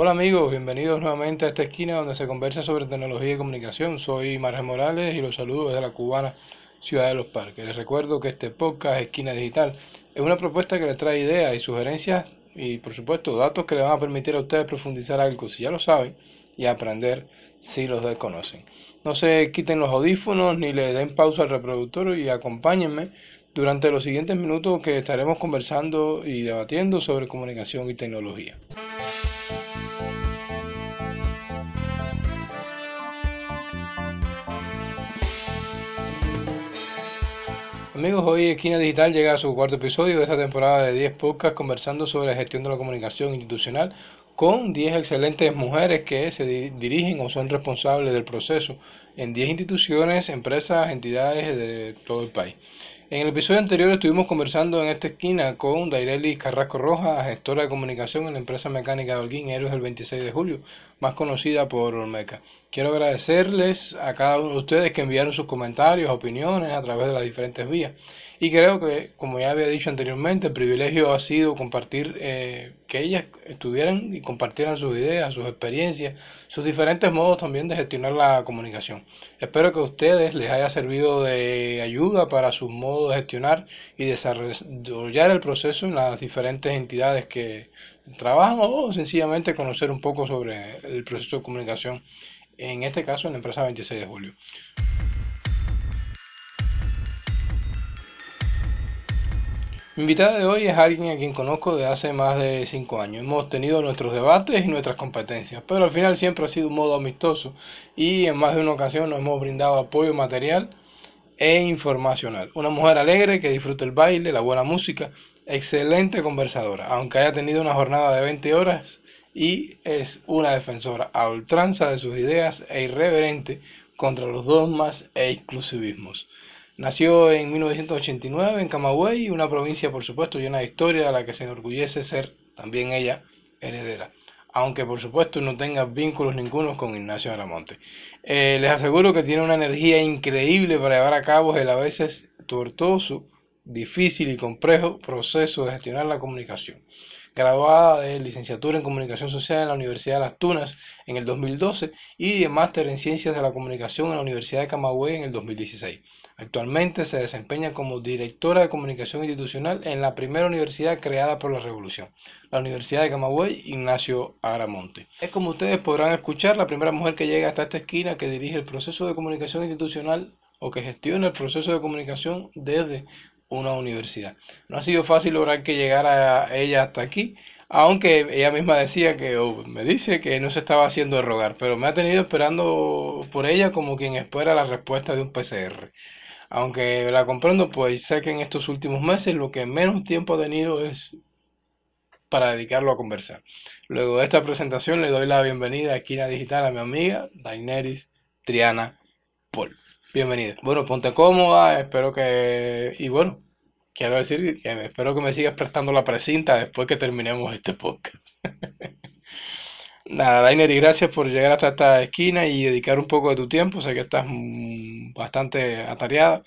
[0.00, 3.98] Hola amigos, bienvenidos nuevamente a esta esquina donde se conversa sobre tecnología y comunicación.
[3.98, 6.36] Soy Marge Morales y los saludo desde la cubana
[6.78, 7.66] Ciudad de los Parques.
[7.66, 9.74] Les recuerdo que este podcast Esquina Digital
[10.14, 13.80] es una propuesta que les trae ideas y sugerencias y por supuesto datos que le
[13.80, 16.14] van a permitir a ustedes profundizar algo si ya lo saben
[16.56, 17.26] y aprender
[17.58, 18.62] si los desconocen.
[19.02, 23.08] No se quiten los audífonos ni le den pausa al reproductor y acompáñenme
[23.52, 28.54] durante los siguientes minutos que estaremos conversando y debatiendo sobre comunicación y tecnología.
[37.98, 41.56] Amigos, hoy Esquina Digital llega a su cuarto episodio de esta temporada de 10 podcasts
[41.56, 43.92] conversando sobre la gestión de la comunicación institucional
[44.36, 48.76] con 10 excelentes mujeres que se dirigen o son responsables del proceso
[49.16, 52.54] en 10 instituciones, empresas, entidades de todo el país.
[53.10, 57.68] En el episodio anterior estuvimos conversando en esta esquina con Dairelis Carrasco Roja, gestora de
[57.68, 60.60] comunicación en la empresa mecánica de Holguín Héroes el 26 de julio,
[61.00, 62.42] más conocida por Olmeca.
[62.70, 67.14] Quiero agradecerles a cada uno de ustedes que enviaron sus comentarios, opiniones a través de
[67.14, 67.92] las diferentes vías.
[68.40, 73.00] Y creo que, como ya había dicho anteriormente, el privilegio ha sido compartir, eh, que
[73.00, 78.44] ellas estuvieran y compartieran sus ideas, sus experiencias, sus diferentes modos también de gestionar la
[78.44, 79.06] comunicación.
[79.40, 83.66] Espero que a ustedes les haya servido de ayuda para sus modos de gestionar
[83.96, 87.70] y desarrollar el proceso en las diferentes entidades que
[88.16, 92.02] trabajan o sencillamente conocer un poco sobre el proceso de comunicación,
[92.58, 94.34] en este caso en la empresa 26 de julio.
[99.96, 103.24] Mi invitada de hoy es alguien a quien conozco de hace más de 5 años.
[103.24, 106.94] Hemos tenido nuestros debates y nuestras competencias, pero al final siempre ha sido un modo
[106.94, 107.54] amistoso
[107.96, 110.70] y en más de una ocasión nos hemos brindado apoyo material
[111.36, 112.52] e informacional.
[112.54, 115.10] Una mujer alegre que disfruta el baile, la buena música,
[115.46, 119.00] excelente conversadora, aunque haya tenido una jornada de 20 horas
[119.38, 123.60] y es una defensora a ultranza de sus ideas e irreverente
[123.96, 126.28] contra los dogmas e exclusivismos.
[126.76, 131.34] Nació en 1989 en Camagüey, una provincia por supuesto llena de historia a la que
[131.34, 133.22] se enorgullece ser también ella
[133.60, 134.10] heredera,
[134.52, 137.78] aunque por supuesto no tenga vínculos ninguno con Ignacio Aramonte.
[138.24, 142.28] Eh, les aseguro que tiene una energía increíble para llevar a cabo el a veces
[142.46, 143.24] tortuoso,
[143.64, 146.82] difícil y complejo proceso de gestionar la comunicación
[147.38, 150.76] graduada de licenciatura en Comunicación Social en la Universidad de Las Tunas
[151.06, 154.66] en el 2012 y de máster en Ciencias de la Comunicación en la Universidad de
[154.66, 156.00] Camagüey en el 2016.
[156.36, 161.60] Actualmente se desempeña como directora de comunicación institucional en la primera universidad creada por la
[161.60, 162.08] Revolución,
[162.50, 165.06] la Universidad de Camagüey Ignacio Aramonte.
[165.20, 168.56] Es como ustedes podrán escuchar la primera mujer que llega hasta esta esquina que dirige
[168.56, 173.04] el proceso de comunicación institucional o que gestiona el proceso de comunicación desde
[173.48, 174.36] una universidad.
[174.68, 177.36] No ha sido fácil lograr que llegara ella hasta aquí,
[177.68, 181.76] aunque ella misma decía que, o me dice que no se estaba haciendo rogar, pero
[181.76, 185.92] me ha tenido esperando por ella como quien espera la respuesta de un PCR.
[186.50, 190.42] Aunque la comprendo, pues sé que en estos últimos meses lo que menos tiempo ha
[190.42, 191.16] tenido es
[192.28, 193.42] para dedicarlo a conversar.
[193.88, 198.10] Luego de esta presentación le doy la bienvenida a Esquina Digital a mi amiga Daineris
[198.44, 199.00] Triana
[199.50, 199.76] Paul.
[200.14, 200.56] Bienvenida.
[200.62, 202.96] Bueno, ponte cómoda, espero que...
[202.98, 203.42] Y bueno,
[203.94, 208.16] quiero decir que espero que me sigas prestando la precinta después que terminemos este podcast.
[210.06, 213.48] Nada, Dainer, y gracias por llegar hasta esta esquina y dedicar un poco de tu
[213.48, 213.82] tiempo.
[213.82, 216.42] Sé que estás mm, bastante atareada.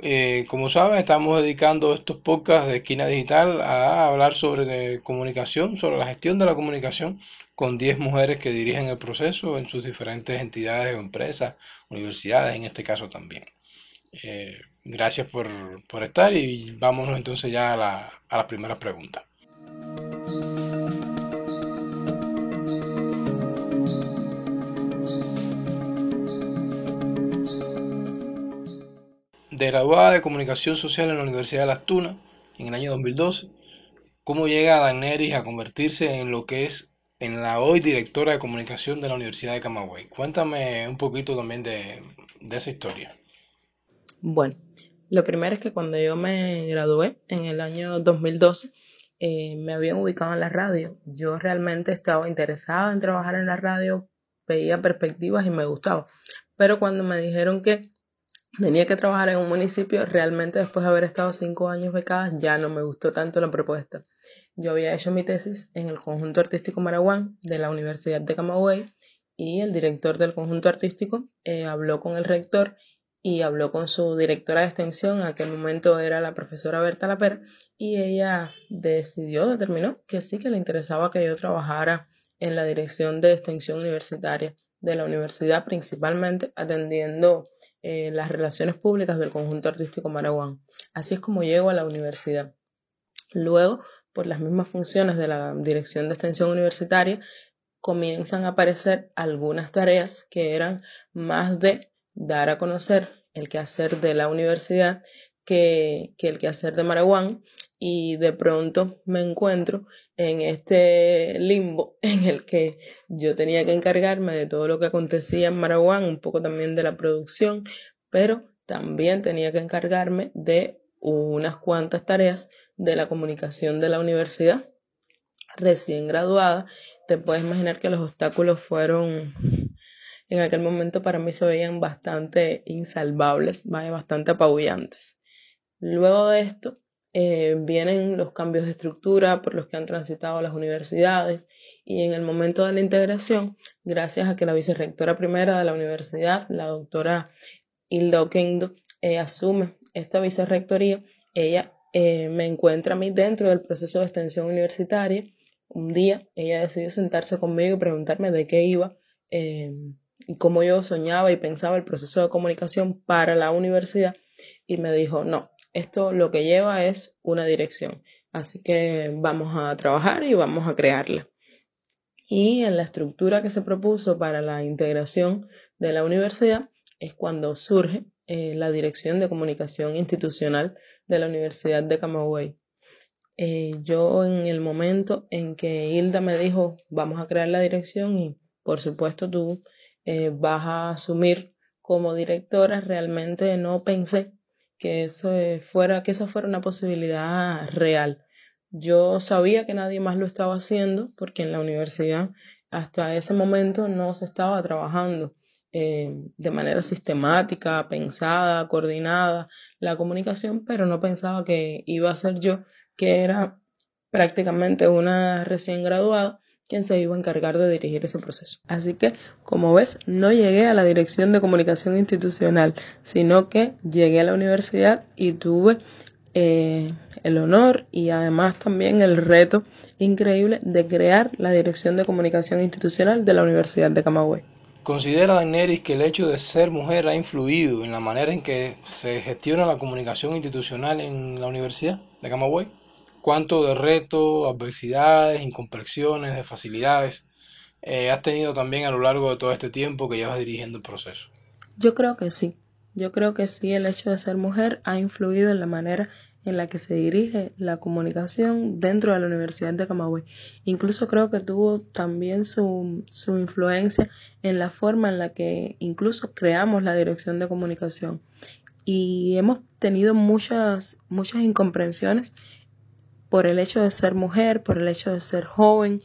[0.00, 5.98] Eh, como sabes, estamos dedicando estos podcasts de Esquina Digital a hablar sobre comunicación, sobre
[5.98, 7.20] la gestión de la comunicación
[7.56, 11.56] con 10 mujeres que dirigen el proceso en sus diferentes entidades o empresas,
[11.88, 13.46] universidades en este caso también.
[14.22, 15.48] Eh, gracias por,
[16.02, 19.24] estar y vámonos entonces ya a, la, a las primeras preguntas.
[29.58, 32.16] De graduada de Comunicación Social en la Universidad de Las Tunas
[32.58, 33.48] en el año 2012,
[34.22, 36.88] cómo llega Daneris a convertirse en lo que es
[37.18, 40.08] en la hoy directora de comunicación de la Universidad de Camagüey.
[40.08, 42.04] Cuéntame un poquito también de,
[42.52, 43.18] esa historia.
[44.20, 44.54] Bueno,
[45.10, 48.70] lo primero es que cuando yo me gradué en el año 2012,
[49.18, 51.00] eh, me habían ubicado en la radio.
[51.04, 54.08] Yo realmente estaba interesada en trabajar en la radio,
[54.46, 56.06] veía perspectivas y me gustaba.
[56.56, 57.90] Pero cuando me dijeron que
[58.60, 62.58] tenía que trabajar en un municipio, realmente después de haber estado cinco años becada ya
[62.58, 64.04] no me gustó tanto la propuesta.
[64.56, 68.92] Yo había hecho mi tesis en el conjunto artístico Maraguán de la Universidad de Camagüey
[69.36, 72.76] y el director del conjunto artístico eh, habló con el rector
[73.22, 77.40] y habló con su directora de extensión, en aquel momento era la profesora Berta Lapera,
[77.76, 82.08] y ella decidió, determinó que sí que le interesaba que yo trabajara
[82.38, 87.48] en la dirección de extensión universitaria de la universidad, principalmente atendiendo
[87.82, 90.60] eh, las relaciones públicas del conjunto artístico Maraguán.
[90.94, 92.54] Así es como llego a la universidad.
[93.32, 93.82] Luego,
[94.12, 97.20] por las mismas funciones de la dirección de extensión universitaria,
[97.80, 100.82] comienzan a aparecer algunas tareas que eran
[101.12, 105.02] más de dar a conocer el quehacer de la universidad
[105.48, 107.42] que, que el quehacer de Maraguán
[107.78, 109.86] y de pronto me encuentro
[110.18, 112.78] en este limbo en el que
[113.08, 116.82] yo tenía que encargarme de todo lo que acontecía en Maraguán, un poco también de
[116.82, 117.64] la producción,
[118.10, 124.68] pero también tenía que encargarme de unas cuantas tareas de la comunicación de la universidad.
[125.56, 126.66] Recién graduada,
[127.06, 129.32] te puedes imaginar que los obstáculos fueron
[130.28, 135.17] en aquel momento para mí se veían bastante insalvables, bastante apabullantes.
[135.80, 136.78] Luego de esto,
[137.14, 141.46] eh, vienen los cambios de estructura por los que han transitado las universidades
[141.84, 145.72] y en el momento de la integración, gracias a que la vicerrectora primera de la
[145.72, 147.30] universidad, la doctora
[147.88, 151.00] Hilda Oquendo, eh, asume esta vicerrectoría,
[151.32, 155.22] ella eh, me encuentra a mí dentro del proceso de extensión universitaria.
[155.68, 158.96] Un día ella decidió sentarse conmigo y preguntarme de qué iba
[159.30, 164.14] y cómo yo soñaba y pensaba el proceso de comunicación para la universidad
[164.66, 168.02] y me dijo, no, esto lo que lleva es una dirección.
[168.32, 171.28] Así que vamos a trabajar y vamos a crearla.
[172.28, 175.48] Y en la estructura que se propuso para la integración
[175.78, 176.68] de la universidad
[177.00, 180.76] es cuando surge eh, la Dirección de Comunicación Institucional
[181.06, 182.58] de la Universidad de Camagüey.
[183.38, 188.18] Eh, yo en el momento en que Hilda me dijo vamos a crear la dirección
[188.18, 189.62] y por supuesto tú
[190.04, 194.32] eh, vas a asumir como directora, realmente no pensé
[194.78, 195.30] que eso
[195.60, 198.24] fuera, que eso fuera una posibilidad real.
[198.70, 202.30] Yo sabía que nadie más lo estaba haciendo porque en la universidad
[202.70, 205.34] hasta ese momento no se estaba trabajando
[205.72, 209.48] eh, de manera sistemática, pensada, coordinada
[209.80, 212.64] la comunicación, pero no pensaba que iba a ser yo,
[212.96, 213.60] que era
[214.10, 218.60] prácticamente una recién graduada, quien se iba a encargar de dirigir ese proceso.
[218.68, 224.20] Así que, como ves, no llegué a la dirección de comunicación institucional, sino que llegué
[224.20, 225.78] a la universidad y tuve
[226.34, 226.92] eh,
[227.22, 229.64] el honor y además también el reto
[229.98, 234.42] increíble de crear la dirección de comunicación institucional de la Universidad de Camagüey.
[234.82, 238.76] ¿Considera Daenerys que el hecho de ser mujer ha influido en la manera en que
[238.84, 242.68] se gestiona la comunicación institucional en la Universidad de Camagüey?
[243.28, 247.26] Cuánto de retos, adversidades, incomprensiones, de facilidades
[247.82, 250.82] eh, has tenido también a lo largo de todo este tiempo que llevas dirigiendo el
[250.82, 251.28] proceso.
[251.76, 252.56] Yo creo que sí.
[252.94, 256.08] Yo creo que sí, el hecho de ser mujer ha influido en la manera
[256.46, 260.24] en la que se dirige la comunicación dentro de la Universidad de Camagüey.
[260.64, 264.08] Incluso creo que tuvo también su, su influencia
[264.42, 268.22] en la forma en la que incluso creamos la dirección de comunicación.
[268.86, 272.32] Y hemos tenido muchas, muchas incomprensiones
[273.28, 276.02] por el hecho de ser mujer, por el hecho de ser joven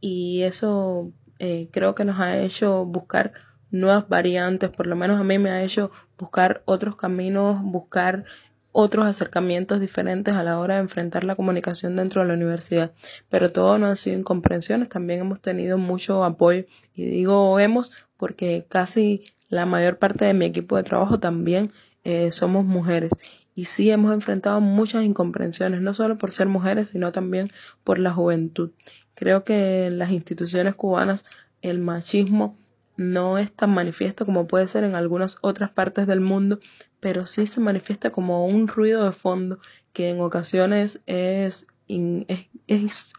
[0.00, 3.32] y eso eh, creo que nos ha hecho buscar
[3.70, 8.24] nuevas variantes, por lo menos a mí me ha hecho buscar otros caminos, buscar
[8.70, 12.92] otros acercamientos diferentes a la hora de enfrentar la comunicación dentro de la universidad.
[13.28, 18.66] Pero todo no ha sido incomprensiones, también hemos tenido mucho apoyo y digo hemos porque
[18.68, 21.72] casi la mayor parte de mi equipo de trabajo también
[22.04, 23.10] eh, somos mujeres
[23.54, 27.50] y sí hemos enfrentado muchas incomprensiones, no solo por ser mujeres, sino también
[27.84, 28.72] por la juventud.
[29.14, 31.24] Creo que en las instituciones cubanas
[31.62, 32.56] el machismo
[32.96, 36.58] no es tan manifiesto como puede ser en algunas otras partes del mundo,
[37.00, 39.58] pero sí se manifiesta como un ruido de fondo
[39.92, 43.12] que en ocasiones es, es,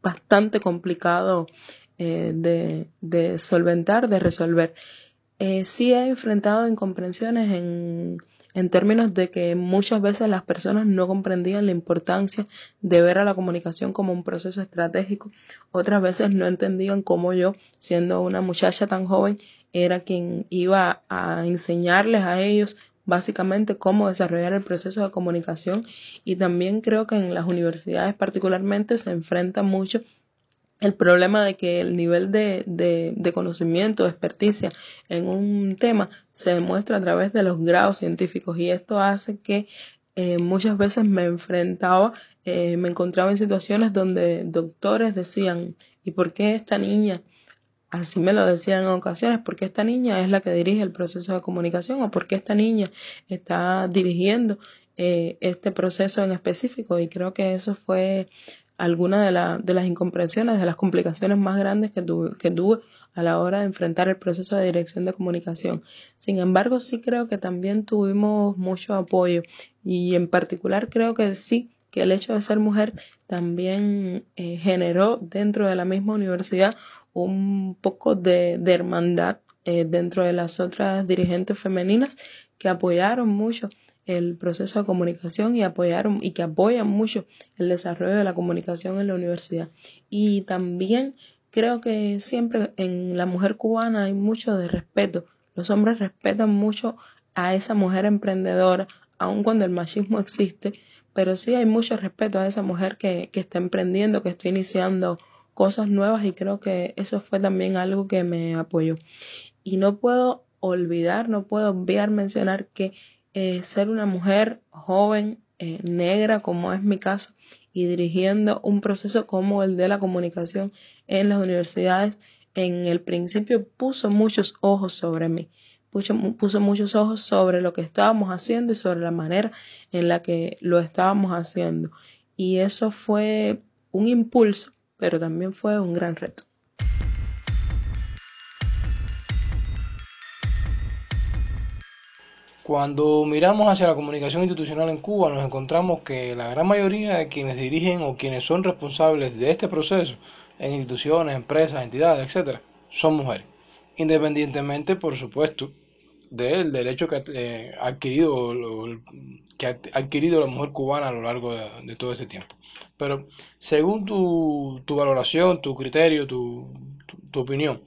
[0.00, 1.46] bastante complicado
[1.98, 4.74] eh, de, de, solventar, de resolver.
[5.38, 8.18] Eh, sí he enfrentado incomprensiones en
[8.58, 12.46] en términos de que muchas veces las personas no comprendían la importancia
[12.80, 15.30] de ver a la comunicación como un proceso estratégico,
[15.70, 19.38] otras veces no entendían cómo yo, siendo una muchacha tan joven,
[19.72, 25.86] era quien iba a enseñarles a ellos básicamente cómo desarrollar el proceso de comunicación.
[26.24, 30.02] Y también creo que en las universidades particularmente se enfrenta mucho
[30.80, 34.72] el problema de que el nivel de, de, conocimiento, de experticia
[35.08, 39.68] en un tema se demuestra a través de los grados científicos y esto hace que
[40.14, 42.12] eh, muchas veces me enfrentaba,
[42.44, 47.22] eh, me encontraba en situaciones donde doctores decían, ¿y por qué esta niña?
[47.90, 50.92] Así me lo decían en ocasiones, ¿por qué esta niña es la que dirige el
[50.92, 52.90] proceso de comunicación o por qué esta niña
[53.28, 54.58] está dirigiendo
[54.96, 56.98] eh, este proceso en específico?
[56.98, 58.26] Y creo que eso fue
[58.78, 62.78] algunas de, de las incomprensiones, de las complicaciones más grandes que tuve, que tuve
[63.14, 65.82] a la hora de enfrentar el proceso de dirección de comunicación.
[66.16, 69.42] Sin embargo, sí creo que también tuvimos mucho apoyo
[69.84, 72.92] y en particular creo que sí que el hecho de ser mujer
[73.26, 76.76] también eh, generó dentro de la misma universidad
[77.12, 82.16] un poco de, hermandad eh, dentro de las otras dirigentes femeninas
[82.58, 83.68] que apoyaron mucho
[84.08, 87.26] el proceso de comunicación y apoyaron y que apoyan mucho
[87.58, 89.68] el desarrollo de la comunicación en la universidad.
[90.08, 91.14] Y también
[91.50, 95.26] creo que siempre en la mujer cubana hay mucho de respeto.
[95.54, 96.96] Los hombres respetan mucho
[97.34, 98.88] a esa mujer emprendedora,
[99.18, 100.72] aun cuando el machismo existe,
[101.12, 105.18] pero sí hay mucho respeto a esa mujer que, que está emprendiendo, que está iniciando
[105.52, 108.94] cosas nuevas y creo que eso fue también algo que me apoyó.
[109.64, 112.94] Y no puedo olvidar, no puedo obviar mencionar que
[113.40, 117.34] eh, ser una mujer joven, eh, negra, como es mi caso,
[117.72, 120.72] y dirigiendo un proceso como el de la comunicación
[121.06, 122.18] en las universidades,
[122.56, 125.48] en el principio puso muchos ojos sobre mí,
[125.88, 129.52] puso, puso muchos ojos sobre lo que estábamos haciendo y sobre la manera
[129.92, 131.92] en la que lo estábamos haciendo.
[132.36, 136.47] Y eso fue un impulso, pero también fue un gran reto.
[142.68, 147.28] Cuando miramos hacia la comunicación institucional en Cuba, nos encontramos que la gran mayoría de
[147.28, 150.16] quienes dirigen o quienes son responsables de este proceso
[150.58, 152.60] en instituciones, empresas, entidades, etcétera,
[152.90, 153.46] son mujeres,
[153.96, 155.72] independientemente, por supuesto,
[156.28, 158.52] del derecho que ha eh, adquirido
[159.56, 162.54] que adquirido la mujer cubana a lo largo de, todo ese tiempo.
[162.98, 166.68] Pero según tu, tu valoración, tu criterio, tu,
[167.30, 167.82] tu opinión,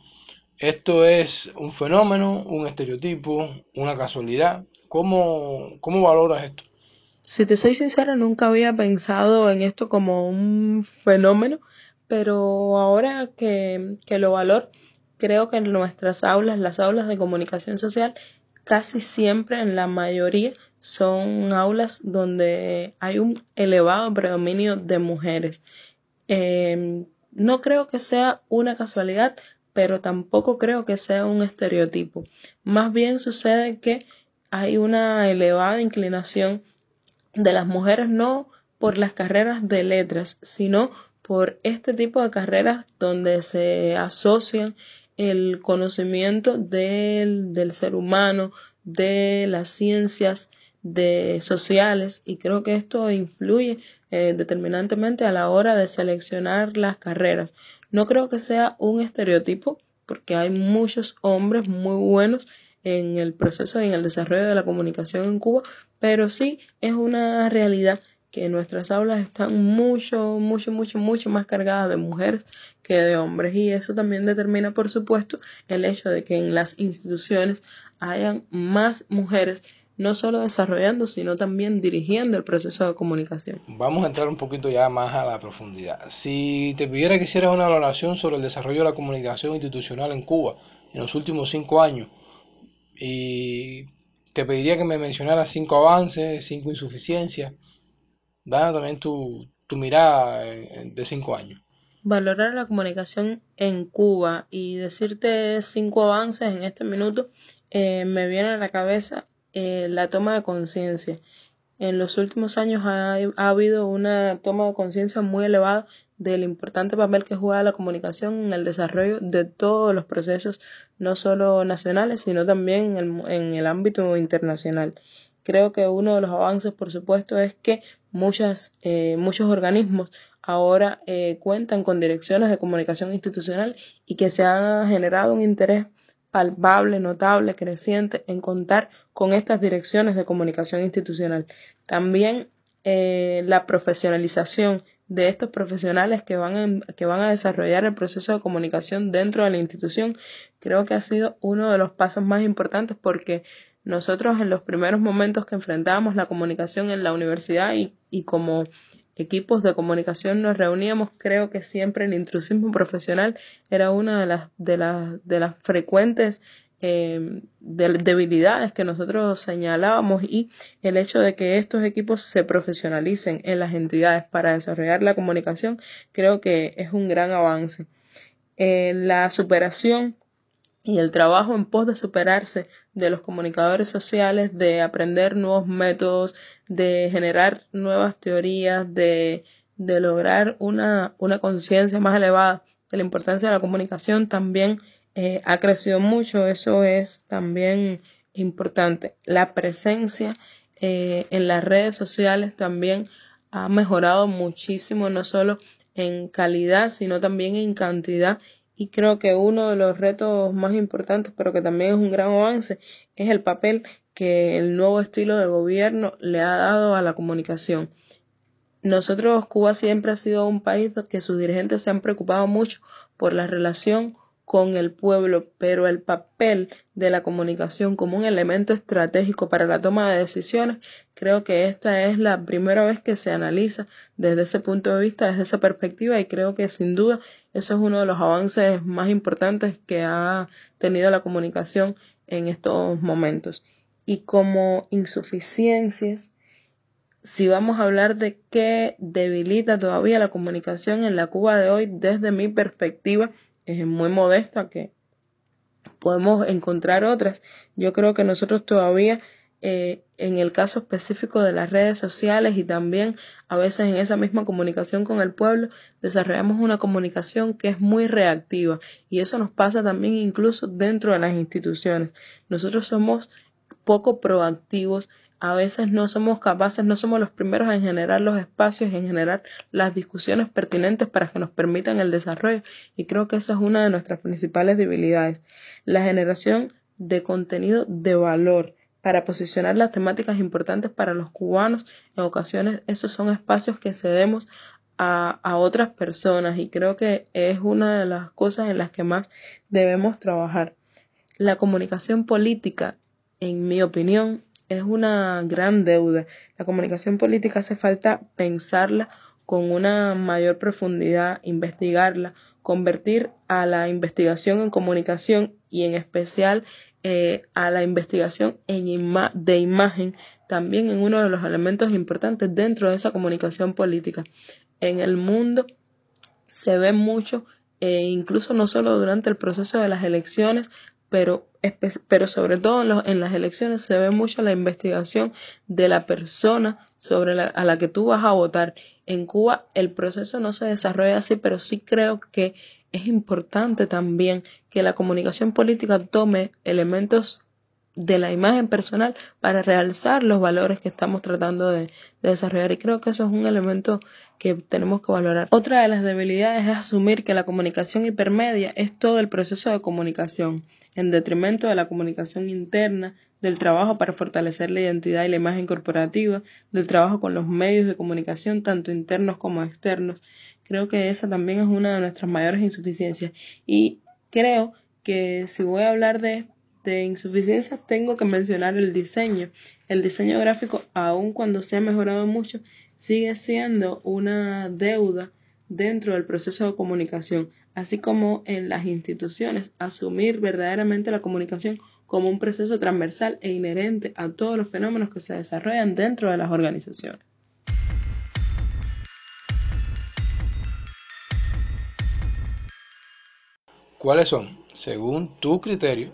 [0.57, 4.65] ¿esto es un fenómeno, un estereotipo, una casualidad?
[4.91, 6.63] ¿Cómo, cómo valoras esto?
[7.23, 11.61] Si te soy sincera, nunca había pensado en esto como un fenómeno,
[12.09, 14.69] pero ahora que, que lo valoro,
[15.15, 18.15] creo que en nuestras aulas, las aulas de comunicación social,
[18.65, 25.61] casi siempre, en la mayoría, son aulas donde hay un elevado predominio de mujeres.
[26.27, 29.37] Em, no creo que sea una casualidad,
[29.71, 32.25] pero tampoco creo que sea un estereotipo.
[32.65, 34.05] Más bien sucede que
[34.51, 36.61] hay una elevada inclinación
[37.33, 40.91] de las mujeres no por las carreras de letras, sino
[41.21, 44.75] por este tipo de carreras donde se asocian
[45.17, 48.51] el conocimiento del, del ser humano,
[48.83, 50.49] de las ciencias
[50.83, 53.77] de sociales y creo que esto influye
[54.09, 57.53] eh, determinantemente a la hora de seleccionar las carreras.
[57.91, 62.47] No creo que sea un estereotipo porque hay muchos hombres muy buenos
[62.83, 65.63] en el proceso y en el desarrollo de la comunicación en Cuba,
[65.99, 67.99] pero sí es una realidad
[68.31, 72.45] que nuestras aulas están mucho, mucho, mucho, mucho más cargadas de mujeres
[72.81, 76.79] que de hombres y eso también determina, por supuesto, el hecho de que en las
[76.79, 77.61] instituciones
[77.99, 79.63] hayan más mujeres
[79.97, 83.61] no solo desarrollando, sino también dirigiendo el proceso de comunicación.
[83.67, 85.99] Vamos a entrar un poquito ya más a la profundidad.
[86.07, 90.23] Si te pidiera que hicieras una valoración sobre el desarrollo de la comunicación institucional en
[90.23, 90.55] Cuba
[90.93, 92.07] en los últimos cinco años,
[93.03, 93.87] y
[94.31, 97.53] te pediría que me mencionaras cinco avances, cinco insuficiencias,
[98.45, 101.63] dando también tu, tu mirada de cinco años.
[102.03, 107.29] Valorar la comunicación en Cuba y decirte cinco avances en este minuto,
[107.71, 111.19] eh, me viene a la cabeza eh, la toma de conciencia.
[111.79, 115.87] En los últimos años ha, ha habido una toma de conciencia muy elevada
[116.21, 120.61] del importante papel que juega la comunicación en el desarrollo de todos los procesos,
[120.99, 124.93] no solo nacionales, sino también en el, ámbito internacional.
[125.43, 127.81] Creo que uno de los avances, por supuesto, es que
[128.83, 130.11] eh, muchos organismos
[130.43, 133.75] ahora eh, cuentan con direcciones de comunicación institucional
[134.05, 135.87] y que se ha generado un interés
[136.29, 141.47] palpable, notable, creciente en contar con estas direcciones de comunicación institucional.
[141.87, 142.49] También
[142.83, 148.31] eh, la profesionalización de estos profesionales que van, a, que van a desarrollar el proceso
[148.33, 150.17] de comunicación dentro de la institución,
[150.59, 153.43] creo que ha sido uno de los pasos más importantes porque
[153.83, 158.63] nosotros en los primeros momentos que enfrentábamos la comunicación en la universidad y, y como
[159.17, 163.37] equipos de comunicación nos reuníamos, creo que siempre el intrusismo profesional
[163.69, 166.39] era una de las, de las, de las frecuentes
[166.81, 170.49] eh, debilidades que nosotros señalábamos y
[170.81, 175.79] el hecho de que estos equipos se profesionalicen en las entidades para desarrollar la comunicación
[176.11, 177.87] creo que es un gran avance.
[178.57, 180.15] La superación
[180.83, 186.35] y el trabajo en pos de superarse de los comunicadores sociales, de aprender nuevos métodos,
[186.67, 189.43] de generar nuevas teorías, de
[189.85, 194.79] de lograr una, una conciencia más elevada de la importancia de la comunicación también
[195.15, 196.47] eh, ha crecido mucho.
[196.47, 198.01] Eso es también
[198.33, 199.15] importante.
[199.25, 200.37] La presencia
[200.75, 203.05] eh, en las redes sociales también
[203.51, 205.57] ha mejorado muchísimo, no solo
[205.95, 208.39] en calidad, sino también en cantidad.
[208.75, 212.31] Y creo que uno de los retos más importantes, pero que también es un gran
[212.31, 212.79] avance,
[213.15, 217.89] es el papel que el nuevo estilo de gobierno le ha dado a la comunicación.
[218.81, 222.81] Nosotros, Cuba siempre ha sido un país que sus dirigentes se han preocupado mucho
[223.17, 224.17] por la relación
[224.51, 229.79] con el pueblo, pero el papel de la comunicación como un elemento estratégico para la
[229.79, 230.79] toma de decisiones,
[231.13, 235.29] creo que esta es la primera vez que se analiza desde ese punto de vista,
[235.29, 237.21] desde esa perspectiva, y creo que sin duda
[237.53, 241.95] eso es uno de los avances más importantes que ha tenido la comunicación
[242.27, 243.63] en estos momentos.
[244.05, 246.33] Y como insuficiencias,
[247.23, 251.85] si vamos a hablar de qué debilita todavía la comunicación en la Cuba de hoy,
[251.89, 253.31] desde mi perspectiva,
[253.65, 254.91] es muy modesta, que
[255.99, 257.41] podemos encontrar otras.
[257.75, 259.19] Yo creo que nosotros todavía,
[259.61, 263.15] eh, en el caso específico de las redes sociales y también
[263.47, 265.69] a veces en esa misma comunicación con el pueblo,
[266.01, 271.19] desarrollamos una comunicación que es muy reactiva y eso nos pasa también incluso dentro de
[271.19, 272.13] las instituciones.
[272.49, 273.29] Nosotros somos
[273.83, 275.09] poco proactivos
[275.41, 279.41] a veces no somos capaces, no somos los primeros en generar los espacios, en generar
[279.71, 282.61] las discusiones pertinentes para que nos permitan el desarrollo
[282.95, 285.41] y creo que esa es una de nuestras principales debilidades.
[285.83, 292.23] La generación de contenido de valor para posicionar las temáticas importantes para los cubanos, en
[292.23, 294.47] ocasiones esos son espacios que cedemos
[294.99, 299.03] a, a otras personas y creo que es una de las cosas en las que
[299.03, 299.31] más
[299.69, 300.75] debemos trabajar.
[301.37, 302.99] La comunicación política,
[303.39, 306.27] en mi opinión, es una gran deuda.
[306.57, 309.09] La comunicación política hace falta pensarla
[309.45, 316.63] con una mayor profundidad, investigarla, convertir a la investigación en comunicación y en especial
[317.03, 318.85] eh, a la investigación en
[319.33, 320.15] de imagen
[320.47, 324.23] también en uno de los elementos importantes dentro de esa comunicación política.
[324.79, 325.65] En el mundo
[326.51, 327.45] se ve mucho,
[327.81, 330.69] e incluso no solo durante el proceso de las elecciones,
[331.11, 331.45] pero,
[332.07, 335.33] pero sobre todo en, las elecciones se ve mucho la investigación
[335.67, 338.75] de la persona sobre la, a la que tú vas a votar.
[339.05, 342.55] En Cuba el proceso no se desarrolla así, pero sí creo que
[342.93, 347.41] es importante también que la comunicación política tome elementos
[347.95, 351.89] de la imagen personal para realzar los valores que estamos tratando de,
[352.21, 353.99] desarrollar y creo que eso es un elemento
[354.37, 355.47] que tenemos que valorar.
[355.51, 359.81] Otra de las debilidades es asumir que la comunicación hipermedia es todo el proceso de
[359.81, 360.63] comunicación,
[360.95, 365.65] en detrimento de la comunicación interna, del trabajo para fortalecer la identidad y la imagen
[365.65, 370.21] corporativa, del trabajo con los medios de comunicación, tanto internos como externos.
[370.63, 373.31] Creo que esa también es una de nuestras mayores insuficiencias
[373.65, 373.99] y
[374.29, 374.73] creo
[375.03, 376.45] que si voy a hablar de
[376.83, 379.51] de insuficiencia tengo que mencionar el diseño.
[379.87, 382.59] El diseño gráfico, aun cuando se ha mejorado mucho,
[382.95, 385.31] sigue siendo una deuda
[385.69, 392.29] dentro del proceso de comunicación, así como en las instituciones, asumir verdaderamente la comunicación como
[392.29, 396.51] un proceso transversal e inherente a todos los fenómenos que se desarrollan dentro de las
[396.51, 397.21] organizaciones.
[403.97, 406.11] ¿Cuáles son, según tu criterio,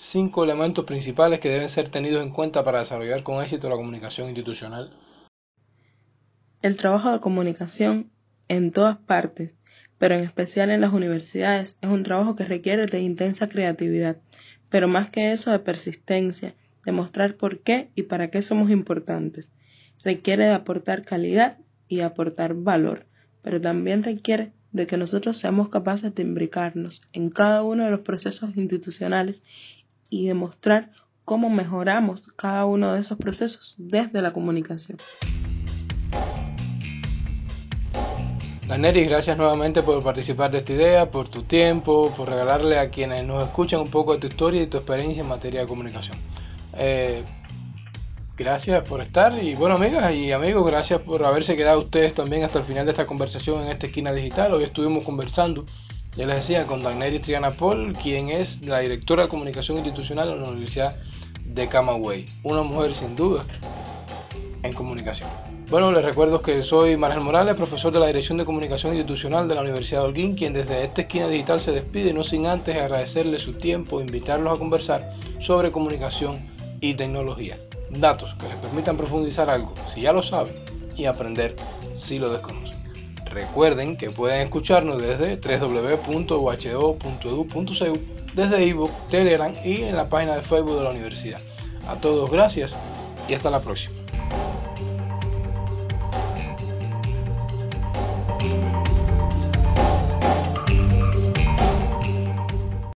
[0.00, 4.28] cinco elementos principales que deben ser tenidos en cuenta para desarrollar con éxito la comunicación
[4.28, 4.96] institucional?
[6.62, 8.10] El trabajo de comunicación
[8.48, 9.54] en todas partes,
[9.98, 14.16] pero en especial en las universidades, es un trabajo que requiere de intensa creatividad,
[14.70, 16.54] pero más que eso de persistencia,
[16.86, 19.52] de mostrar por qué y para qué somos importantes.
[20.02, 21.58] Requiere de aportar calidad
[21.88, 23.06] y aportar valor,
[23.42, 28.00] pero también requiere de que nosotros seamos capaces de imbricarnos en cada uno de los
[28.00, 29.42] procesos institucionales
[30.10, 30.90] y demostrar
[31.24, 34.98] cómo mejoramos cada uno de esos procesos desde la comunicación.
[38.66, 43.24] Daneris, gracias nuevamente por participar de esta idea, por tu tiempo, por regalarle a quienes
[43.24, 46.16] nos escuchan un poco de tu historia y tu experiencia en materia de comunicación.
[46.78, 47.24] Eh,
[48.36, 52.60] gracias por estar y bueno amigas y amigos, gracias por haberse quedado ustedes también hasta
[52.60, 54.54] el final de esta conversación en esta esquina digital.
[54.54, 55.64] Hoy estuvimos conversando
[56.16, 60.36] ya les decía, con Dagneri Triana Paul, quien es la directora de comunicación institucional de
[60.36, 60.96] la Universidad
[61.44, 62.26] de Camagüey.
[62.42, 63.44] Una mujer sin duda
[64.62, 65.28] en comunicación.
[65.70, 69.54] Bueno, les recuerdo que soy Margel Morales, profesor de la Dirección de Comunicación Institucional de
[69.54, 73.38] la Universidad de Holguín, quien desde esta esquina digital se despide, no sin antes agradecerle
[73.38, 76.40] su tiempo e invitarlos a conversar sobre comunicación
[76.80, 77.56] y tecnología.
[77.90, 80.52] Datos que les permitan profundizar algo si ya lo saben
[80.96, 81.54] y aprender
[81.94, 82.59] si lo desconocen.
[83.30, 87.06] Recuerden que pueden escucharnos desde www.uho.edu.cu,
[88.34, 91.40] desde ebook, Telegram y en la página de Facebook de la universidad.
[91.88, 92.76] A todos gracias
[93.28, 93.99] y hasta la próxima.